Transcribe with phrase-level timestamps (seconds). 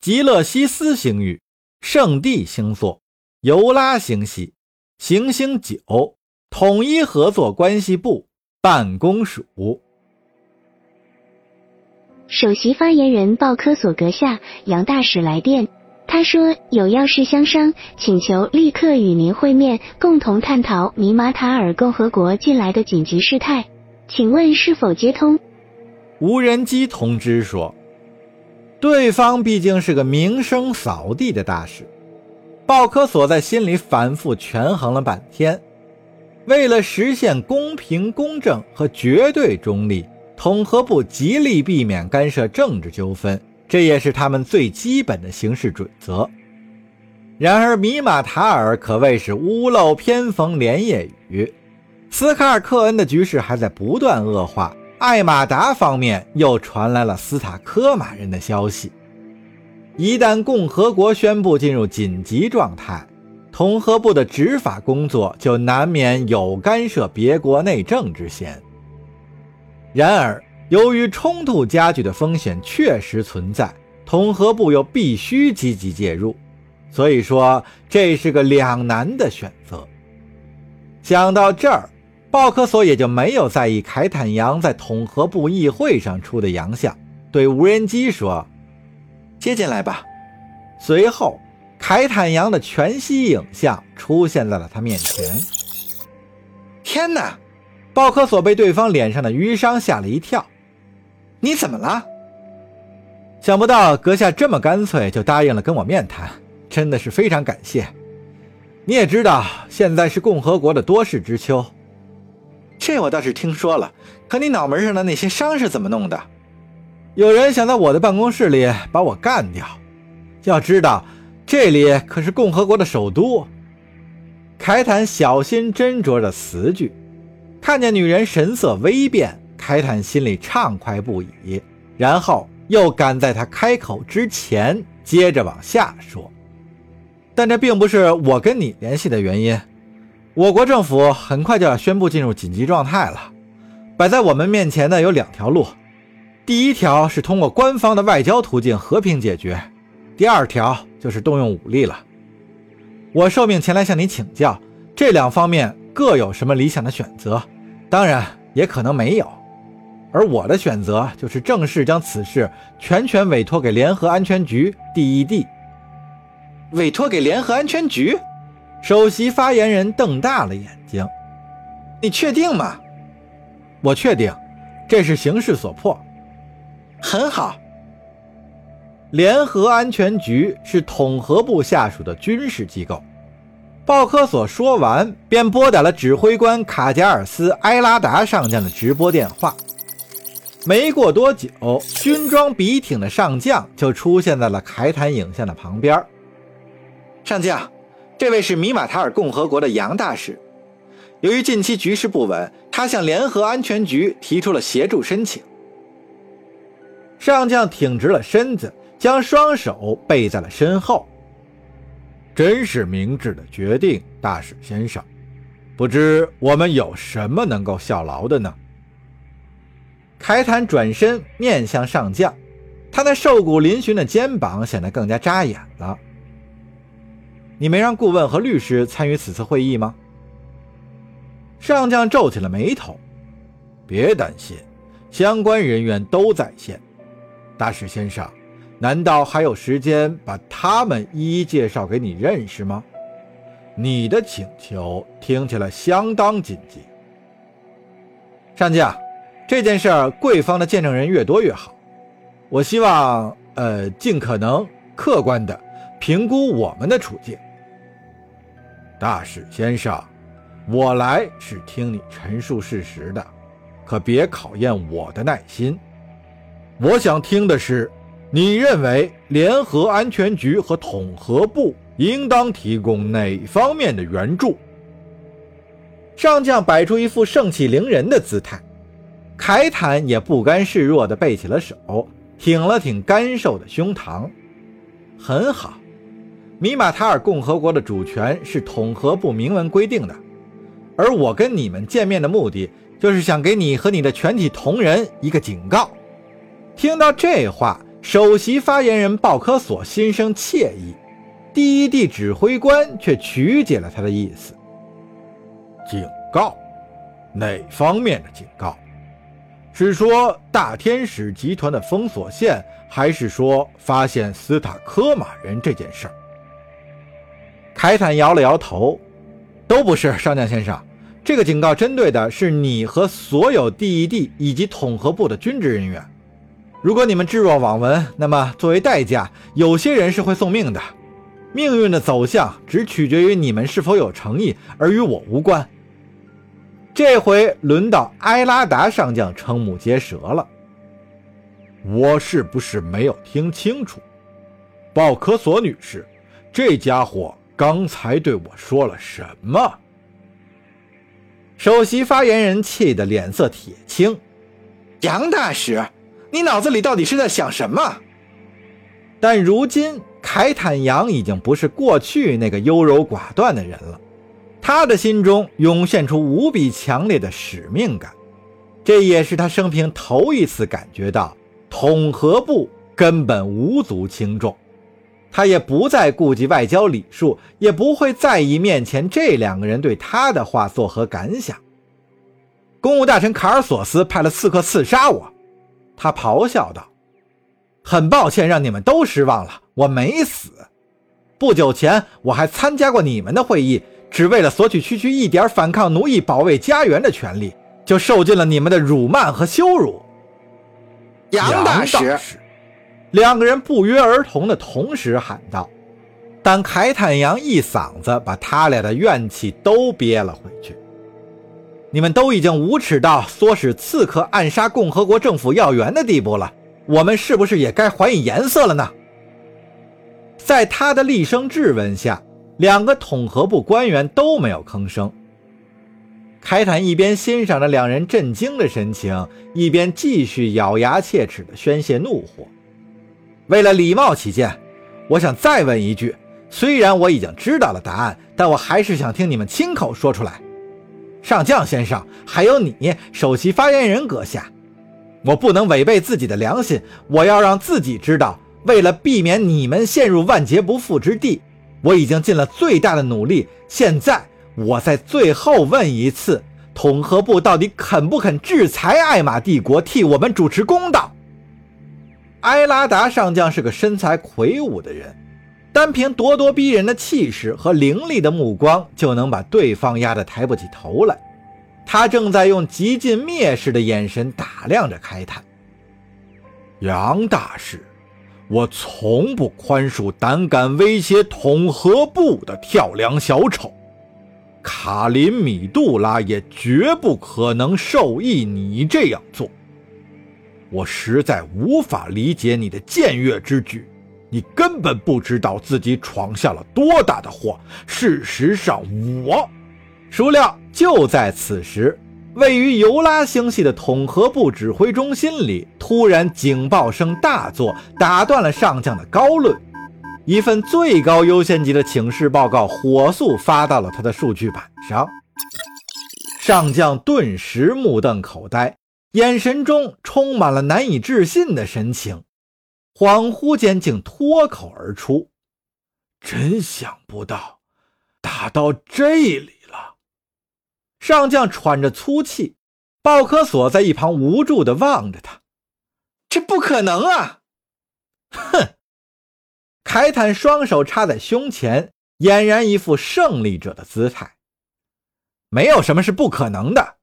[0.00, 1.42] 极乐西斯星域、
[1.82, 3.02] 圣地星座、
[3.42, 4.54] 尤拉星系、
[4.96, 5.76] 行星九
[6.48, 8.26] 统一合作关系部
[8.62, 9.44] 办公署。
[12.28, 15.68] 首席发言人鲍科索阁下杨大使来电，
[16.06, 23.68] 他说有要事相商，请求立刻与您会面，共同探讨米马塔尔共和国近来的紧急事态，
[24.08, 25.38] 请问是否接通？
[26.20, 27.74] 无人机通知说，
[28.80, 31.84] 对方毕竟是个名声扫地的大使，
[32.64, 35.60] 鲍科索在心里反复权衡了半天，
[36.46, 40.04] 为了实现公平公正和绝对中立。
[40.36, 46.26] 统合部极力避免干涉政治纠纷，这也是他们最基本的行事准则。
[47.36, 51.52] 然而，米马塔尔可谓是屋漏偏逢连夜雨，
[52.10, 54.74] 斯卡尔克恩的局势还在不断恶化。
[55.00, 58.92] 艾马达方面又传来了斯塔科马人的消息：
[59.96, 63.02] 一旦共和国宣布进入紧急状态，
[63.50, 68.60] 统合部的执法工作就难免有干涉别国内政之嫌。
[69.94, 73.72] 然而，由于冲突加剧的风险确实存在，
[74.04, 76.36] 统合部又必须积极介入，
[76.90, 79.82] 所以说这是个两难的选择。
[81.02, 81.88] 想到这儿，
[82.30, 86.96] 鲍克索也就没有在意凯坦扬在统合部议会上出的洋相，
[87.32, 88.46] 对无人机说
[89.40, 90.04] ：“接进来吧。”
[90.80, 91.40] 随后，
[91.78, 95.24] 凯坦扬的全息影像出现在了他面前。
[96.84, 97.36] 天哪！
[97.92, 100.46] 鲍克索被对方脸上的淤伤吓了一跳
[101.40, 102.06] ，“你怎么了？”
[103.42, 106.30] 想不到阁下这么干脆就答应了跟我面谈，
[106.68, 107.88] 真的是非常感谢。
[108.84, 111.64] 你也知道现在是共和国的多事之秋，
[112.80, 113.92] 这我倒是听说了。
[114.26, 116.20] 可你脑门上的那些伤是怎么弄的？
[117.14, 119.66] 有人想在我的办公室里把我干掉。
[120.44, 121.04] 要知道，
[121.44, 123.46] 这里可是共和国的首都。
[124.58, 126.92] 凯坦小心斟酌着词句。
[127.60, 131.60] 看见女人神色微变，凯坦心里畅快不已，
[131.98, 136.30] 然后又赶在她开口之前接着往下说
[137.34, 139.60] ：“但这并不是我跟你联系的原因。
[140.34, 143.20] 我国政府很快就要宣布进入紧急状态了，
[143.96, 145.66] 摆在我们面前的有两条路：
[146.46, 149.56] 第一条是通过官方的外交途径和平解决；
[150.16, 151.98] 第二条就是动用武力了。
[153.12, 154.60] 我受命前来向你请教，
[154.94, 157.42] 这两方面。”各有什么理想的选择，
[157.90, 158.24] 当然
[158.54, 159.28] 也可能没有。
[160.12, 162.48] 而我的选择就是正式将此事
[162.78, 165.44] 全权委托给联合安全局 （DED）。
[166.70, 168.16] 委托给联合安全局？
[168.82, 171.06] 首席发言人瞪大了眼睛
[172.00, 172.80] ：“你确定吗
[173.82, 174.34] ？”“我确定，
[174.88, 175.98] 这是形势所迫。
[177.00, 177.56] ”“很好。”
[179.12, 183.02] 联合安全局是统合部下属的军事机构。
[183.84, 189.54] 鲍科索说完，便拨打了指挥官卡加尔斯·埃拉达上将的直播电话。
[190.64, 191.48] 没过多久，
[191.96, 196.00] 军装笔挺的上将就出现在了凯坦影像的旁边。
[197.24, 197.68] 上将，
[198.20, 200.38] 这位是米马塔尔共和国的杨大使。
[201.22, 205.42] 由于近期局势不稳，他向联合安全局提出了协助申请。
[207.18, 211.08] 上将挺直了身子，将双手背在了身后。
[212.34, 215.02] 真是明智的决定，大使先生。
[215.74, 218.52] 不知我们有什么能够效劳的呢？
[220.18, 222.34] 凯坦转身面向上将，
[222.92, 225.98] 他那瘦骨嶙峋的肩膀显得更加扎眼了。
[227.62, 229.94] 你没让顾问和律师参与此次会议吗？
[231.58, 232.98] 上将皱起了眉头。
[233.86, 234.56] 别担心，
[235.10, 236.80] 相关人员都在线。
[237.58, 238.26] 大使先生。
[238.78, 242.82] 难道还有时间把他们一一介绍给你认识吗？
[243.74, 246.80] 你的请求听起来相当紧急。
[248.56, 248.96] 上将，
[249.46, 251.74] 这件事儿贵方的见证人越多越好。
[252.48, 254.66] 我希望，呃，尽可能
[254.96, 255.60] 客观的
[255.98, 257.36] 评估我们的处境。
[259.00, 260.00] 大使先生，
[260.68, 263.26] 我来是听你陈述事实的，
[263.84, 265.76] 可别考验我的耐心。
[266.78, 267.90] 我想听的是。
[268.32, 274.56] 你认为联合安全局和统合部应当提供哪方面的援助？
[276.14, 278.62] 上将摆出一副盛气凌人的姿态，
[279.36, 282.06] 凯坦也不甘示弱地背起了手，
[282.38, 284.30] 挺了挺干瘦的胸膛。
[285.18, 285.79] 很好，
[286.60, 290.14] 米马塔尔共和国的主权是统合部明文规定的，
[290.94, 295.90] 而我跟你们见面的目的，就是想给你和你的全体同仁一个警告。
[296.76, 297.80] 听到这话。
[298.02, 300.94] 首席发言人鲍科索心生惬意，
[301.52, 304.54] 第一地指挥官却曲解了他的意思。
[305.86, 306.02] 警
[306.32, 306.56] 告？
[307.34, 308.74] 哪方面的警告？
[309.74, 316.14] 是说大天使集团的封锁线，还是说发现斯塔科马人这件事儿？
[317.80, 319.00] 凯坦摇了摇头，
[319.66, 320.78] 都不是，上将先生。
[321.24, 326.04] 这个警告针对的是你和所有 DED 以及统合部的军职人员。
[326.82, 330.82] 如果你们置若罔闻，那么作为代价，有些人是会送命的。
[331.54, 335.66] 命运的走向只取决于你们是否有诚意，而与我无关。
[336.92, 340.46] 这回轮到埃拉达上将瞠目结舌了。
[341.86, 344.02] 我是不是没有听清楚？
[344.92, 346.06] 鲍科索女士，
[346.52, 349.70] 这家伙刚才对我说了什么？
[351.58, 354.18] 首席发言人气得脸色铁青。
[355.02, 355.86] 杨大使。
[356.30, 357.98] 你脑子里到底是在想什么？
[359.20, 364.00] 但如今凯坦扬已经不是过去那个优柔寡断的人了，
[364.62, 368.10] 他的心中涌现出无比强烈的使命感，
[368.82, 371.36] 这也是他生平头一次感觉到
[371.68, 374.56] 统合部根本无足轻重。
[375.32, 381.56] 他也不再顾及外交礼数，也不会在意面前这两个人对他的话作何感想。
[382.80, 385.32] 公务大臣卡尔索斯派了刺客刺杀我。
[385.96, 386.88] 他咆哮道
[387.84, 389.60] ：“很抱歉，让你们都失望了。
[389.74, 390.50] 我没死。
[391.38, 397.54] 不久前我还参加过你们的会议，只为了索取区区一点反抗奴役、保卫家园的权利，
[397.84, 400.00] 就受尽了你们的辱骂和羞辱。”
[401.32, 402.18] 杨大使，
[403.12, 405.68] 两个人不约而同的同时喊道，
[406.42, 410.76] 但凯坦扬一嗓子把他俩的怨气都憋了回去。
[411.90, 416.52] 你们都已经无耻到唆使刺客暗杀共和国政府要员的地步了，
[416.86, 418.88] 我们是不是也该还以颜色了呢？
[420.36, 422.22] 在他的厉声质问下，
[422.58, 425.12] 两个统合部官员都没有吭声。
[426.40, 432.46] 凯坦一边欣赏着两人震惊的神情，一边继续咬牙切齿地宣泄怒火。
[433.50, 434.56] 为了礼貌起见，
[435.08, 436.14] 我想再问一句：
[436.50, 440.40] 虽然我已经知道了答案，但我还是想听你们亲口说出来。
[441.20, 444.46] 上将先生，还有你，首席发言人阁下，
[445.24, 451.42] 我不能违背自己的良心，我要让自己知道，为了避免你们陷入万劫不复之地，
[451.82, 453.48] 我已经尽了最大的努力。
[453.66, 454.24] 现在，
[454.54, 456.40] 我在最后问一次，
[456.72, 461.12] 统合部到底肯不肯制裁艾玛帝国，替我们主持公道？
[462.42, 465.14] 埃拉达上将是个身材魁梧的人。
[465.72, 471.16] 单凭咄咄逼人的气势和凌厉的目光，就能把对方压得抬不起头来。
[471.86, 475.42] 他正在用极尽蔑视的眼神打量着开坦。
[476.80, 477.84] 杨大师，
[478.48, 483.72] 我从不宽恕胆敢威胁统合部的跳梁小丑。
[484.62, 489.48] 卡林米杜拉也绝不可能授意你这样做。
[490.70, 493.86] 我实在无法理解你的僭越之举。
[494.28, 497.58] 你根本不知道自己闯下了多大的祸。
[497.86, 498.80] 事实上，
[499.24, 499.48] 我……
[500.08, 501.98] 孰料就在此时，
[502.34, 509.60] 位于尤拉星系的统合部指挥中心里，突然警报声大作，打断了上将的高论。
[510.24, 515.08] 一份最高优先级的请示报告火速发到了他的数据板上。
[516.38, 518.76] 上将顿时目瞪口呆，
[519.12, 522.24] 眼神中充满了难以置信的神情。
[522.94, 525.32] 恍惚间，竟脱口而出
[526.20, 527.60] ：“真想不到，
[528.20, 529.96] 打到这里了。”
[531.00, 532.56] 上将喘着粗气，
[533.00, 535.40] 鲍科索在一旁无助地望着他
[536.28, 537.40] ：“这不可能啊！”
[538.30, 538.74] 哼！
[539.82, 544.36] 凯坦双手插在胸前，俨然一副胜利者的姿态
[545.48, 546.98] ：“没有什么是不可能的。”